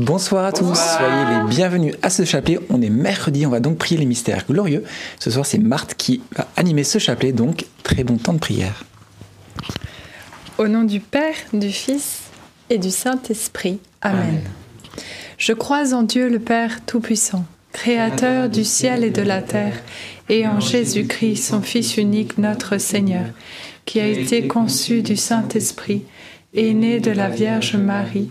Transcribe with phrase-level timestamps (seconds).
[0.00, 2.58] Bonsoir à tous, soyez les bienvenus à ce chapelet.
[2.70, 4.82] On est mercredi, on va donc prier les mystères glorieux.
[5.18, 8.84] Ce soir, c'est Marthe qui va animer ce chapelet, donc très bon temps de prière.
[10.56, 12.20] Au nom du Père, du Fils
[12.70, 13.78] et du Saint-Esprit.
[14.00, 14.40] Amen.
[15.36, 19.82] Je crois en Dieu le Père Tout-Puissant, Créateur du ciel et de la terre,
[20.30, 23.26] et en Jésus-Christ, son Fils unique, notre Seigneur,
[23.84, 26.04] qui a été conçu du Saint-Esprit,
[26.54, 28.30] et né de la Vierge Marie,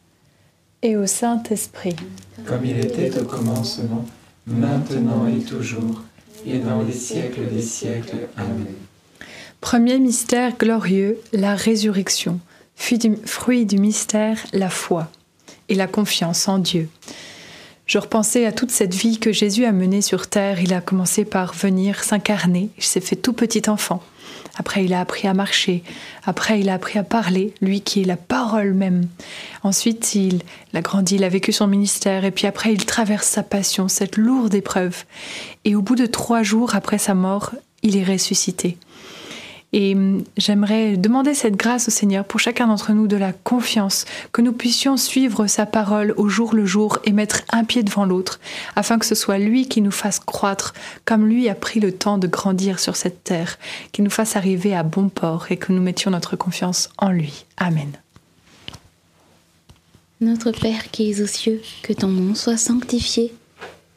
[0.81, 1.95] et au Saint-Esprit.
[2.45, 4.05] Comme il était au commencement,
[4.47, 6.01] maintenant et toujours,
[6.45, 8.27] et dans les siècles des siècles.
[8.37, 8.65] Amen.
[9.59, 12.39] Premier mystère glorieux, la résurrection.
[12.75, 15.07] Fruit du, fruit du mystère, la foi
[15.69, 16.89] et la confiance en Dieu.
[17.91, 20.61] Je repensais à toute cette vie que Jésus a menée sur terre.
[20.61, 22.69] Il a commencé par venir s'incarner.
[22.77, 24.01] Il s'est fait tout petit enfant.
[24.55, 25.83] Après, il a appris à marcher.
[26.23, 29.07] Après, il a appris à parler, lui qui est la parole même.
[29.63, 30.39] Ensuite, il
[30.73, 32.23] a grandi, il a vécu son ministère.
[32.23, 35.03] Et puis après, il traverse sa passion, cette lourde épreuve.
[35.65, 37.51] Et au bout de trois jours après sa mort,
[37.83, 38.77] il est ressuscité.
[39.73, 44.05] Et hum, j'aimerais demander cette grâce au Seigneur pour chacun d'entre nous de la confiance,
[44.31, 48.05] que nous puissions suivre sa parole au jour le jour et mettre un pied devant
[48.05, 48.39] l'autre,
[48.75, 50.73] afin que ce soit lui qui nous fasse croître,
[51.05, 53.57] comme lui a pris le temps de grandir sur cette terre,
[53.91, 57.45] qu'il nous fasse arriver à bon port et que nous mettions notre confiance en lui.
[57.57, 57.91] Amen.
[60.19, 63.33] Notre Père qui es aux cieux, que ton nom soit sanctifié,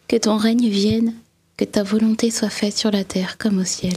[0.08, 1.14] que ton règne vienne,
[1.56, 3.96] que ta volonté soit faite sur la terre comme au ciel.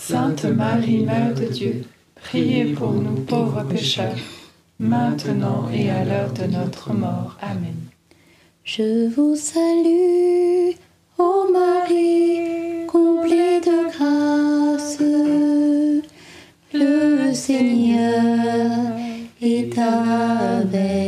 [0.00, 1.84] Sainte Marie, Mère de Dieu,
[2.14, 4.16] priez pour nous pauvres pécheurs,
[4.78, 7.36] maintenant et à l'heure de notre mort.
[7.42, 7.74] Amen.
[8.64, 10.70] Je vous salue,
[11.18, 14.98] ô Marie, comblée de grâce.
[16.72, 18.96] Le Seigneur
[19.42, 21.07] est avec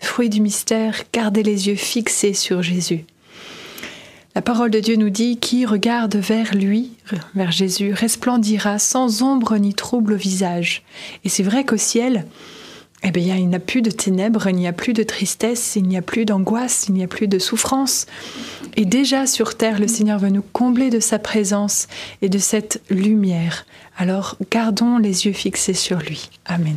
[0.00, 3.04] Fruit du mystère, gardez les yeux fixés sur Jésus.
[4.34, 6.92] La parole de Dieu nous dit qui regarde vers lui,
[7.34, 10.84] vers Jésus, resplendira sans ombre ni trouble au visage.
[11.24, 12.24] Et c'est vrai qu'au ciel,
[13.02, 15.84] eh bien, il n'y a plus de ténèbres, il n'y a plus de tristesse, il
[15.84, 18.06] n'y a plus d'angoisse, il n'y a plus de souffrance.
[18.76, 21.86] Et déjà sur terre, le Seigneur veut nous combler de sa présence
[22.22, 23.66] et de cette lumière.
[23.96, 26.28] Alors gardons les yeux fixés sur lui.
[26.44, 26.76] Amen.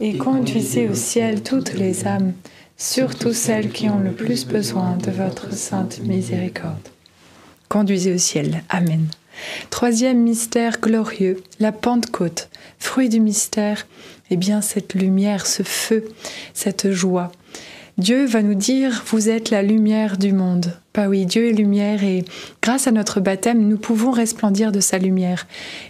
[0.00, 2.32] et conduisez au ciel toutes les âmes,
[2.76, 6.88] surtout celles qui ont le plus besoin de votre sainte miséricorde.
[7.68, 8.62] Conduisez au ciel.
[8.68, 9.08] Amen.
[9.70, 13.86] Troisième mystère glorieux, la Pentecôte, fruit du mystère,
[14.30, 16.04] eh bien cette lumière, ce feu,
[16.54, 17.30] cette joie.
[17.98, 20.72] Dieu va nous dire, vous êtes la lumière du monde.
[20.94, 22.24] Bah oui, Dieu est lumière et
[22.62, 25.48] grâce à notre baptême, nous pouvons resplendir de sa lumière.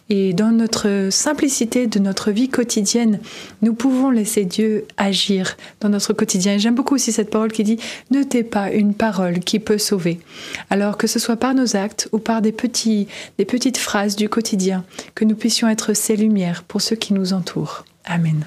[0.09, 3.21] Et dans notre simplicité de notre vie quotidienne,
[3.61, 6.57] nous pouvons laisser Dieu agir dans notre quotidien.
[6.57, 7.79] J'aime beaucoup aussi cette parole qui dit,
[8.11, 10.19] ne t'es pas une parole qui peut sauver.
[10.71, 12.55] Alors que ce soit par nos actes ou par des,
[13.39, 14.83] des petites phrases du quotidien,
[15.15, 17.85] que nous puissions être ces lumières pour ceux qui nous entourent.
[18.07, 18.47] Amen.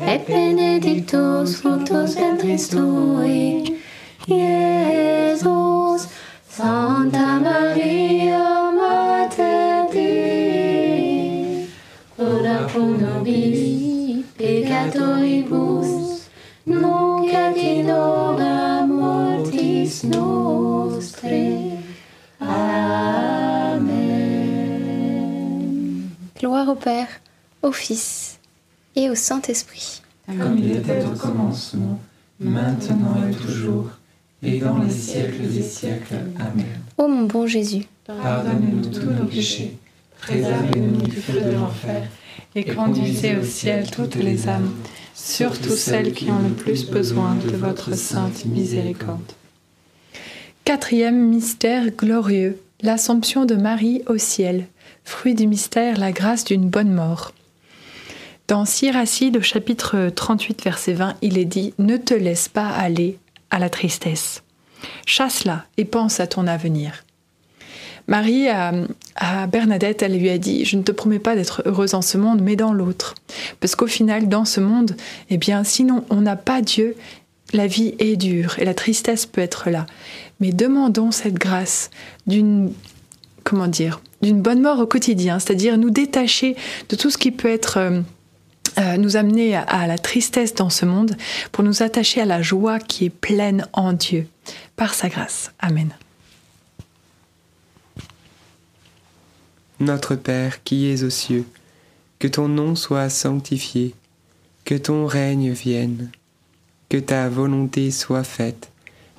[0.00, 3.76] et benedictus fructus ventris tui,
[4.28, 6.08] Iesus.
[6.56, 11.68] Santa Maria, Mater Dei,
[12.18, 16.30] ora pro nobis peccatoribus,
[16.64, 21.76] nunc et in hora mortis nostre.
[22.40, 23.76] Amen.
[26.38, 27.20] Gloire au Père,
[27.60, 28.25] au Fils
[28.96, 30.02] et au Saint-Esprit.
[30.26, 32.00] Comme il était au commencement,
[32.40, 33.90] maintenant et toujours,
[34.42, 36.16] et dans les siècles des siècles.
[36.38, 36.80] Amen.
[36.98, 39.76] Ô mon bon Jésus, Pardonnez-nous tous nos péchés,
[40.20, 42.08] préservez-nous du feu de l'enfer,
[42.54, 44.72] Et conduisez au ciel toutes les âmes,
[45.14, 49.32] surtout celles qui ont le plus besoin de votre sainte miséricorde.
[50.64, 54.66] Quatrième mystère glorieux, l'Assomption de Marie au ciel.
[55.04, 57.32] Fruit du mystère, la grâce d'une bonne mort.
[58.48, 63.18] Dans Siracide, au chapitre 38, verset 20, il est dit Ne te laisse pas aller
[63.50, 64.44] à la tristesse.
[65.04, 67.04] Chasse-la et pense à ton avenir.
[68.06, 68.72] Marie, à,
[69.16, 72.18] à Bernadette, elle lui a dit Je ne te promets pas d'être heureuse en ce
[72.18, 73.16] monde, mais dans l'autre.
[73.58, 74.94] Parce qu'au final, dans ce monde,
[75.28, 76.94] eh bien, sinon on n'a pas Dieu,
[77.52, 79.86] la vie est dure et la tristesse peut être là.
[80.38, 81.90] Mais demandons cette grâce
[82.28, 82.72] d'une
[83.42, 86.56] comment dire d'une bonne mort au quotidien, c'est-à-dire nous détacher
[86.88, 88.02] de tout ce qui peut être
[88.78, 91.16] euh, nous amener à, à la tristesse dans ce monde
[91.52, 94.28] pour nous attacher à la joie qui est pleine en Dieu
[94.76, 95.52] par sa grâce.
[95.58, 95.90] Amen.
[99.80, 101.44] Notre Père qui es aux cieux,
[102.18, 103.94] que ton nom soit sanctifié,
[104.64, 106.10] que ton règne vienne,
[106.88, 108.70] que ta volonté soit faite,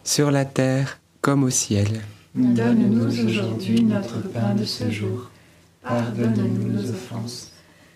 [0.04, 2.02] sur la terre comme au ciel.
[2.34, 5.30] Donne-nous aujourd'hui notre pain de ce jour.
[5.84, 7.52] Pardonne-nous nos offenses,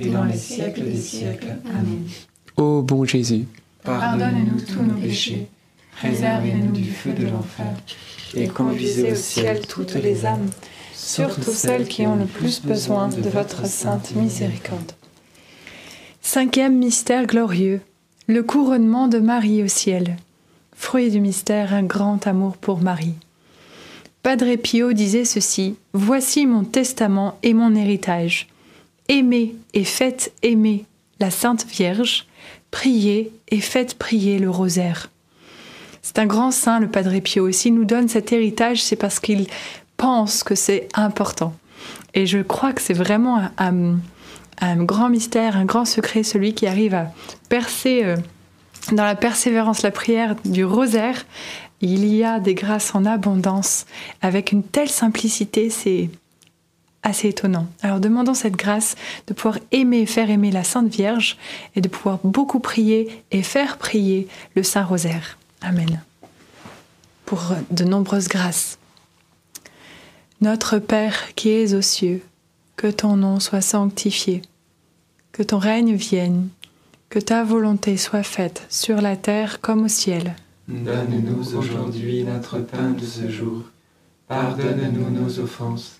[0.00, 1.56] et dans les siècles des siècles.
[1.66, 2.06] Amen.
[2.56, 3.46] Ô bon Jésus,
[3.84, 5.46] Pardonnez-nous tous nos péchés,
[5.96, 7.72] préservez-nous du feu de l'enfer,
[8.34, 10.50] et conduisez au ciel toutes les âmes,
[10.92, 14.92] surtout celles qui ont le plus besoin de votre sainte miséricorde.
[16.20, 17.80] Cinquième mystère glorieux,
[18.26, 20.16] le couronnement de Marie au ciel.
[20.76, 23.14] Fruit du mystère, un grand amour pour Marie.
[24.22, 28.48] Padre Pio disait ceci Voici mon testament et mon héritage.
[29.10, 30.84] Aimez et faites aimer
[31.18, 32.26] la Sainte Vierge,
[32.70, 35.10] priez et faites prier le rosaire.
[36.00, 37.50] C'est un grand saint, le Padre Pio.
[37.50, 39.48] S'il nous donne cet héritage, c'est parce qu'il
[39.96, 41.52] pense que c'est important.
[42.14, 43.96] Et je crois que c'est vraiment un,
[44.84, 47.10] grand mystère, un grand secret, celui qui arrive à
[47.48, 48.16] percer euh,
[48.92, 51.26] dans la persévérance, la prière du rosaire.
[51.80, 53.86] Il y a des grâces en abondance
[54.22, 56.10] avec une telle simplicité, c'est
[57.02, 57.66] assez étonnant.
[57.82, 58.94] Alors demandons cette grâce
[59.26, 61.36] de pouvoir aimer et faire aimer la Sainte Vierge
[61.74, 65.38] et de pouvoir beaucoup prier et faire prier le Saint Rosaire.
[65.62, 66.02] Amen.
[67.24, 68.78] Pour de nombreuses grâces.
[70.40, 72.22] Notre Père qui es aux cieux,
[72.76, 74.42] que ton nom soit sanctifié,
[75.32, 76.48] que ton règne vienne,
[77.10, 80.34] que ta volonté soit faite sur la terre comme au ciel.
[80.68, 83.64] Donne-nous aujourd'hui notre pain de ce jour.
[84.28, 85.99] Pardonne-nous nos offenses,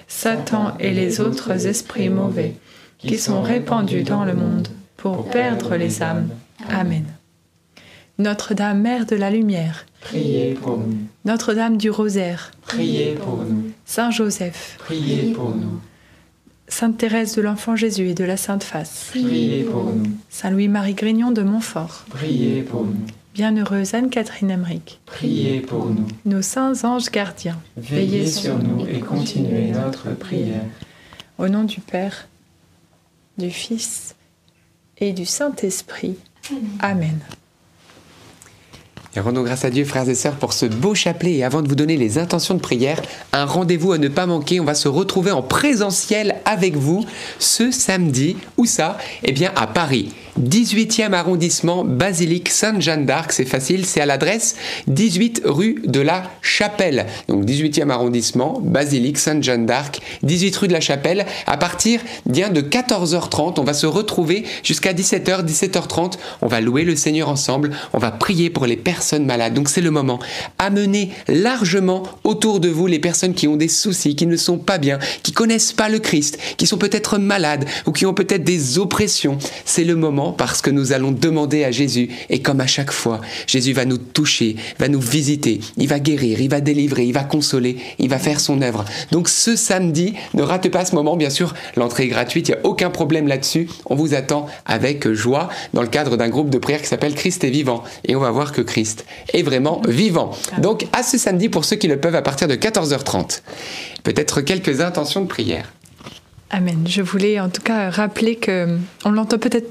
[0.13, 2.53] Satan et les autres esprits mauvais
[2.99, 6.29] qui sont répandus dans le monde pour perdre les âmes.
[6.69, 7.05] Amen.
[8.19, 14.11] Notre-Dame, Mère de la Lumière, Priez pour nous, Notre-Dame du Rosaire, priez pour nous, Saint
[14.11, 15.79] Joseph, priez pour nous,
[16.67, 20.93] Sainte Thérèse de l'Enfant Jésus et de la Sainte Face, priez pour nous, Saint Louis-Marie
[20.93, 26.05] Grignon de Montfort, priez pour nous, Bienheureuse Anne-Catherine Emmerich, priez pour nous.
[26.25, 30.65] nos saints anges gardiens, Veillez sur nous et continuez notre prière.
[31.37, 32.27] Au nom du Père,
[33.37, 34.15] du Fils
[34.97, 36.17] et du Saint-Esprit.
[36.81, 37.19] Amen.
[39.15, 41.33] Et rendons grâce à Dieu, frères et sœurs, pour ce beau chapelet.
[41.35, 43.01] Et avant de vous donner les intentions de prière,
[43.33, 44.61] un rendez-vous à ne pas manquer.
[44.61, 47.05] On va se retrouver en présentiel avec vous
[47.37, 48.37] ce samedi.
[48.55, 48.97] Où ça?
[49.23, 50.13] Eh bien, à Paris.
[50.39, 53.31] 18e arrondissement, basilique Sainte-Jeanne d'Arc.
[53.33, 54.55] C'est facile, c'est à l'adresse
[54.87, 57.05] 18 rue de la Chapelle.
[57.27, 61.25] Donc 18e arrondissement, basilique Sainte-Jeanne d'Arc, 18 rue de la Chapelle.
[61.47, 66.13] À partir bien de 14h30, on va se retrouver jusqu'à 17h, 17h30.
[66.41, 67.71] On va louer le Seigneur ensemble.
[67.93, 69.53] On va prier pour les personnes malades.
[69.53, 70.19] Donc c'est le moment.
[70.59, 74.77] Amenez largement autour de vous les personnes qui ont des soucis, qui ne sont pas
[74.77, 78.79] bien, qui connaissent pas le Christ, qui sont peut-être malades ou qui ont peut-être des
[78.79, 79.37] oppressions.
[79.65, 83.21] C'est le moment parce que nous allons demander à Jésus, et comme à chaque fois,
[83.47, 87.23] Jésus va nous toucher, va nous visiter, il va guérir, il va délivrer, il va
[87.23, 88.85] consoler, il va faire son œuvre.
[89.11, 92.57] Donc ce samedi, ne rate pas ce moment, bien sûr, l'entrée est gratuite, il n'y
[92.57, 93.67] a aucun problème là-dessus.
[93.85, 97.43] On vous attend avec joie dans le cadre d'un groupe de prière qui s'appelle Christ
[97.43, 97.83] est vivant.
[98.05, 100.31] Et on va voir que Christ est vraiment vivant.
[100.59, 103.41] Donc à ce samedi, pour ceux qui le peuvent, à partir de 14h30.
[104.03, 105.71] Peut-être quelques intentions de prière.
[106.49, 106.83] Amen.
[106.85, 109.69] Je voulais en tout cas rappeler que on l'entend peut-être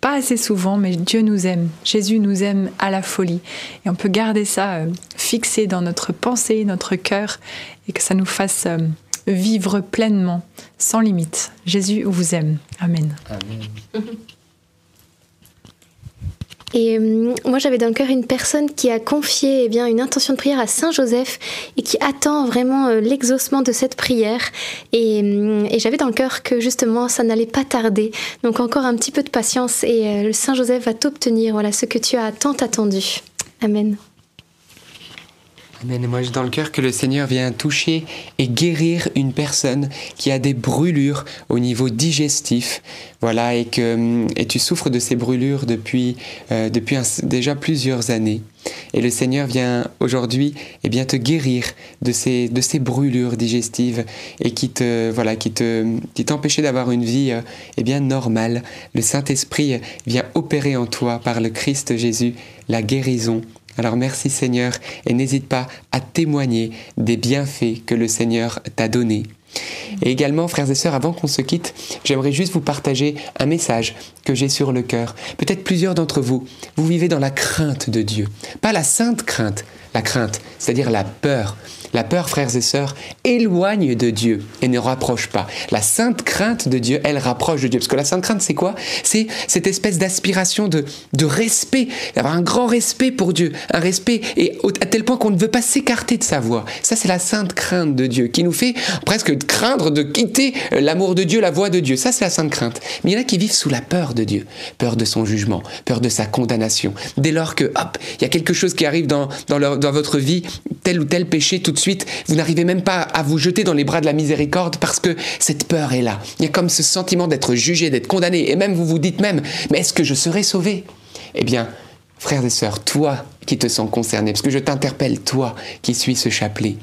[0.00, 1.68] pas assez souvent, mais Dieu nous aime.
[1.84, 3.40] Jésus nous aime à la folie.
[3.84, 7.38] Et on peut garder ça euh, fixé dans notre pensée, notre cœur,
[7.88, 8.78] et que ça nous fasse euh,
[9.26, 10.42] vivre pleinement,
[10.78, 11.52] sans limite.
[11.64, 12.58] Jésus vous aime.
[12.80, 13.16] Amen.
[13.28, 14.04] Amen.
[16.74, 20.00] Et euh, moi, j'avais dans le cœur une personne qui a confié eh bien, une
[20.00, 21.38] intention de prière à Saint Joseph
[21.76, 24.40] et qui attend vraiment euh, l'exaucement de cette prière.
[24.92, 28.10] Et, euh, et j'avais dans le cœur que justement, ça n'allait pas tarder.
[28.42, 31.86] Donc encore un petit peu de patience et le Saint Joseph va t'obtenir voilà, ce
[31.86, 33.20] que tu as tant attendu.
[33.62, 33.96] Amen.
[35.82, 36.02] Amen.
[36.02, 38.06] Et moi, j'ai dans le cœur que le Seigneur vient toucher
[38.38, 42.82] et guérir une personne qui a des brûlures au niveau digestif.
[43.20, 46.16] Voilà, et que et tu souffres de ces brûlures depuis,
[46.50, 48.40] euh, depuis déjà plusieurs années.
[48.94, 51.64] Et le Seigneur vient aujourd'hui eh bien, te guérir
[52.00, 54.04] de ces, de ces brûlures digestives
[54.40, 55.84] et qui te voilà qui te
[56.14, 57.42] qui t'empêchait d'avoir une vie euh,
[57.76, 58.62] eh bien normale.
[58.94, 62.34] Le Saint-Esprit vient opérer en toi par le Christ Jésus
[62.68, 63.42] la guérison
[63.78, 64.72] alors merci Seigneur
[65.06, 69.24] et n'hésite pas à témoigner des bienfaits que le Seigneur t'a donnés.
[70.02, 73.94] Et également, frères et sœurs, avant qu'on se quitte, j'aimerais juste vous partager un message
[74.24, 75.14] que j'ai sur le cœur.
[75.38, 78.28] Peut-être plusieurs d'entre vous, vous vivez dans la crainte de Dieu.
[78.60, 81.56] Pas la sainte crainte, la crainte, c'est-à-dire la peur.
[81.96, 85.46] La peur, frères et sœurs, éloigne de Dieu et ne rapproche pas.
[85.70, 87.80] La sainte crainte de Dieu, elle rapproche de Dieu.
[87.80, 88.74] Parce que la sainte crainte, c'est quoi?
[89.02, 90.84] C'est cette espèce d'aspiration de,
[91.24, 95.38] respect, d'avoir un grand respect pour Dieu, un respect et à tel point qu'on ne
[95.38, 96.66] veut pas s'écarter de sa voix.
[96.82, 98.74] Ça, c'est la sainte crainte de Dieu qui nous fait
[99.06, 101.96] presque craindre de quitter l'amour de Dieu, la voix de Dieu.
[101.96, 102.78] Ça, c'est la sainte crainte.
[103.04, 105.24] Mais il y en a qui vivent sous la peur de Dieu, peur de son
[105.24, 106.92] jugement, peur de sa condamnation.
[107.16, 110.42] Dès lors que, hop, il y a quelque chose qui arrive dans, dans votre vie,
[110.82, 111.85] tel ou tel péché, tout de suite,
[112.26, 115.16] vous n'arrivez même pas à vous jeter dans les bras de la miséricorde parce que
[115.38, 116.20] cette peur est là.
[116.38, 119.20] Il y a comme ce sentiment d'être jugé, d'être condamné, et même vous vous dites
[119.20, 120.84] même, mais est-ce que je serai sauvé?
[121.34, 121.68] Eh bien,
[122.18, 126.16] frères et sœurs, toi qui te sens concerné, parce que je t'interpelle, toi qui suis
[126.16, 126.76] ce chapelet,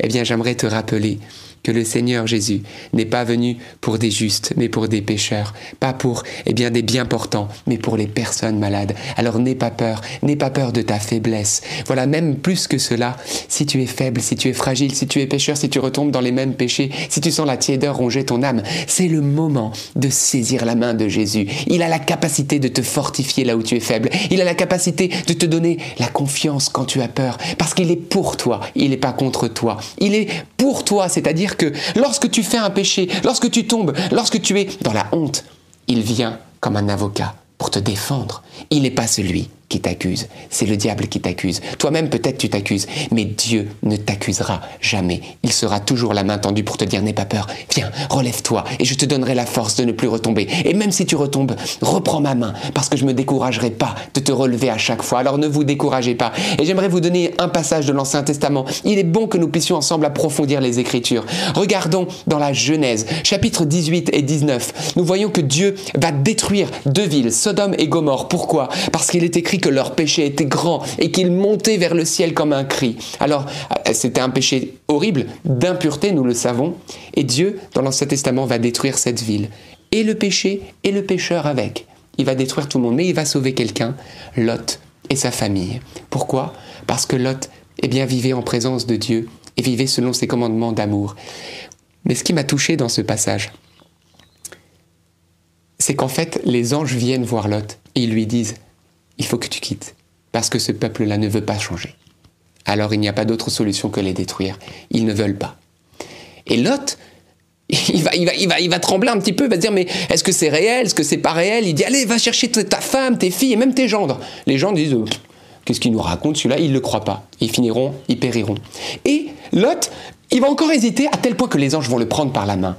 [0.00, 1.18] eh bien j'aimerais te rappeler
[1.62, 5.92] que le Seigneur Jésus n'est pas venu pour des justes, mais pour des pécheurs, pas
[5.92, 8.94] pour eh bien des bien portants, mais pour les personnes malades.
[9.16, 11.62] Alors n'aie pas peur, n'aie pas peur de ta faiblesse.
[11.86, 13.16] Voilà, même plus que cela,
[13.48, 16.10] si tu es faible, si tu es fragile, si tu es pécheur, si tu retombes
[16.10, 19.72] dans les mêmes péchés, si tu sens la tiédeur ronger ton âme, c'est le moment
[19.96, 21.46] de saisir la main de Jésus.
[21.66, 24.10] Il a la capacité de te fortifier là où tu es faible.
[24.30, 27.90] Il a la capacité de te donner la confiance quand tu as peur, parce qu'il
[27.90, 29.78] est pour toi, il n'est pas contre toi.
[29.98, 34.40] Il est pour toi, c'est-à-dire que lorsque tu fais un péché, lorsque tu tombes, lorsque
[34.40, 35.44] tu es dans la honte,
[35.88, 38.42] il vient comme un avocat pour te défendre.
[38.70, 41.62] Il n'est pas celui qui t'accuse, c'est le diable qui t'accuse.
[41.78, 45.22] Toi-même peut-être tu t'accuses, mais Dieu ne t'accusera jamais.
[45.44, 48.84] Il sera toujours la main tendue pour te dire n'aie pas peur, viens, relève-toi et
[48.84, 50.48] je te donnerai la force de ne plus retomber.
[50.64, 54.20] Et même si tu retombes, reprends ma main parce que je me découragerai pas de
[54.20, 55.20] te relever à chaque fois.
[55.20, 56.32] Alors ne vous découragez pas.
[56.58, 58.66] Et j'aimerais vous donner un passage de l'Ancien Testament.
[58.84, 61.24] Il est bon que nous puissions ensemble approfondir les Écritures.
[61.54, 64.94] Regardons dans la Genèse, chapitre 18 et 19.
[64.96, 68.26] Nous voyons que Dieu va détruire deux villes, Sodome et Gomorre.
[68.26, 68.68] Pourquoi?
[68.90, 72.34] Parce qu'il est écrit que leur péché était grand et qu'ils montaient vers le ciel
[72.34, 72.96] comme un cri.
[73.20, 73.46] Alors,
[73.86, 76.76] euh, c'était un péché horrible, d'impureté, nous le savons,
[77.14, 79.48] et Dieu, dans l'Ancien Testament, va détruire cette ville.
[79.92, 81.86] Et le péché et le pécheur avec.
[82.18, 83.96] Il va détruire tout le monde, mais il va sauver quelqu'un,
[84.36, 85.80] Lot et sa famille.
[86.08, 86.54] Pourquoi?
[86.86, 87.50] Parce que Lot,
[87.82, 91.16] eh bien, vivait en présence de Dieu et vivait selon ses commandements d'amour.
[92.04, 93.52] Mais ce qui m'a touché dans ce passage,
[95.78, 98.54] c'est qu'en fait, les anges viennent voir Lot et ils lui disent
[99.20, 99.94] il faut que tu quittes,
[100.32, 101.94] parce que ce peuple-là ne veut pas changer.
[102.64, 104.58] Alors il n'y a pas d'autre solution que les détruire.
[104.90, 105.56] Ils ne veulent pas.
[106.46, 106.96] Et Lot,
[107.68, 110.86] il va, trembler un petit peu, il va se dire mais est-ce que c'est réel,
[110.86, 111.66] est-ce que c'est pas réel?
[111.66, 114.18] Il dit allez, va chercher ta femme, tes filles et même tes gendres.
[114.46, 114.96] Les gens disent
[115.66, 116.58] qu'est-ce qu'il nous raconte celui-là?
[116.58, 117.26] Ils ne le croient pas.
[117.40, 118.56] Ils finiront, ils périront.
[119.04, 119.90] Et Lot,
[120.30, 122.56] il va encore hésiter à tel point que les anges vont le prendre par la
[122.56, 122.76] main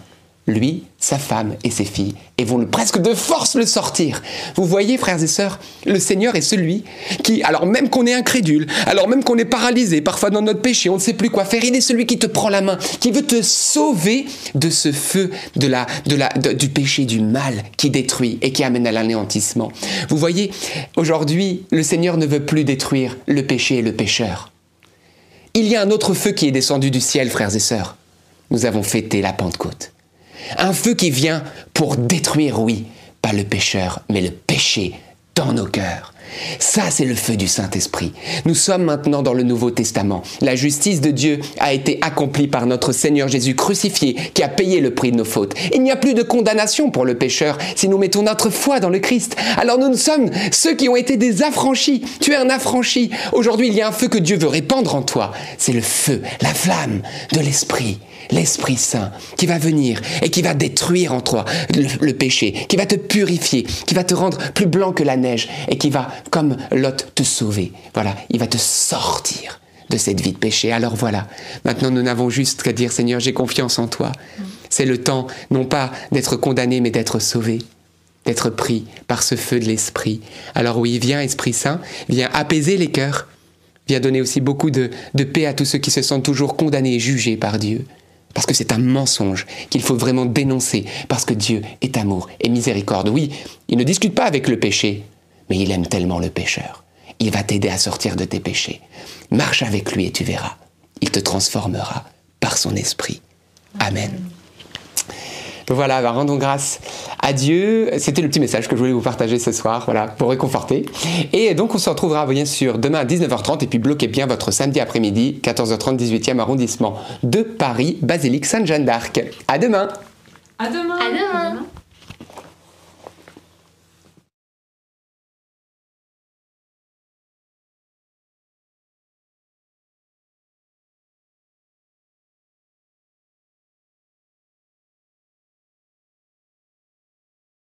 [0.47, 4.21] lui, sa femme et ses filles, et vont le, presque de force le sortir.
[4.55, 6.83] Vous voyez, frères et sœurs, le Seigneur est celui
[7.23, 10.89] qui, alors même qu'on est incrédule, alors même qu'on est paralysé, parfois dans notre péché,
[10.89, 13.11] on ne sait plus quoi faire, il est celui qui te prend la main, qui
[13.11, 14.25] veut te sauver
[14.55, 18.63] de ce feu de la, de la, du péché, du mal qui détruit et qui
[18.63, 19.71] amène à l'anéantissement.
[20.09, 20.51] Vous voyez,
[20.95, 24.51] aujourd'hui, le Seigneur ne veut plus détruire le péché et le pécheur.
[25.53, 27.97] Il y a un autre feu qui est descendu du ciel, frères et sœurs.
[28.51, 29.91] Nous avons fêté la Pentecôte.
[30.57, 32.85] Un feu qui vient pour détruire, oui,
[33.21, 34.93] pas le pécheur, mais le péché
[35.35, 36.13] dans nos cœurs.
[36.59, 38.13] Ça, c'est le feu du Saint-Esprit.
[38.45, 40.23] Nous sommes maintenant dans le Nouveau Testament.
[40.41, 44.79] La justice de Dieu a été accomplie par notre Seigneur Jésus crucifié, qui a payé
[44.79, 45.53] le prix de nos fautes.
[45.73, 48.89] Il n'y a plus de condamnation pour le pécheur si nous mettons notre foi dans
[48.89, 49.35] le Christ.
[49.57, 52.03] Alors nous, nous sommes ceux qui ont été des affranchis.
[52.21, 53.11] Tu es un affranchi.
[53.33, 55.31] Aujourd'hui, il y a un feu que Dieu veut répandre en toi.
[55.57, 57.01] C'est le feu, la flamme
[57.33, 57.99] de l'Esprit
[58.31, 62.85] l'Esprit Saint qui va venir et qui va détruire en toi le, péché, qui va
[62.85, 66.57] te purifier, qui va te rendre plus blanc que la neige et qui va, comme
[66.71, 67.71] Lot, te sauver.
[67.93, 69.59] Voilà, il va te sortir
[69.89, 70.71] de cette vie de péché.
[70.71, 71.27] Alors voilà,
[71.65, 74.11] maintenant nous n'avons juste qu'à dire Seigneur, j'ai confiance en toi.
[74.69, 77.59] C'est le temps, non pas d'être condamné, mais d'être sauvé,
[78.25, 80.21] d'être pris par ce feu de l'Esprit.
[80.55, 83.27] Alors oui, viens Esprit Saint, viens apaiser les cœurs,
[83.87, 86.95] viens donner aussi beaucoup de, de paix à tous ceux qui se sentent toujours condamnés
[86.95, 87.85] et jugés par Dieu.
[88.33, 92.49] Parce que c'est un mensonge qu'il faut vraiment dénoncer, parce que Dieu est amour et
[92.49, 93.09] miséricorde.
[93.09, 93.31] Oui,
[93.67, 95.03] il ne discute pas avec le péché,
[95.49, 96.83] mais il aime tellement le pécheur.
[97.19, 98.81] Il va t'aider à sortir de tes péchés.
[99.29, 100.55] Marche avec lui et tu verras.
[101.01, 102.05] Il te transformera
[102.39, 103.21] par son esprit.
[103.79, 104.11] Amen.
[105.73, 106.79] Voilà, bah, rendons grâce
[107.21, 107.89] à Dieu.
[107.97, 110.85] C'était le petit message que je voulais vous partager ce soir, voilà, pour réconforter.
[111.33, 114.51] Et donc, on se retrouvera bien sûr demain à 19h30 et puis bloquez bien votre
[114.51, 119.23] samedi après-midi, 14h30, 18e arrondissement de Paris, basilique Sainte-Jeanne d'Arc.
[119.47, 119.87] À demain.
[120.59, 120.97] À demain.
[120.99, 121.65] À demain.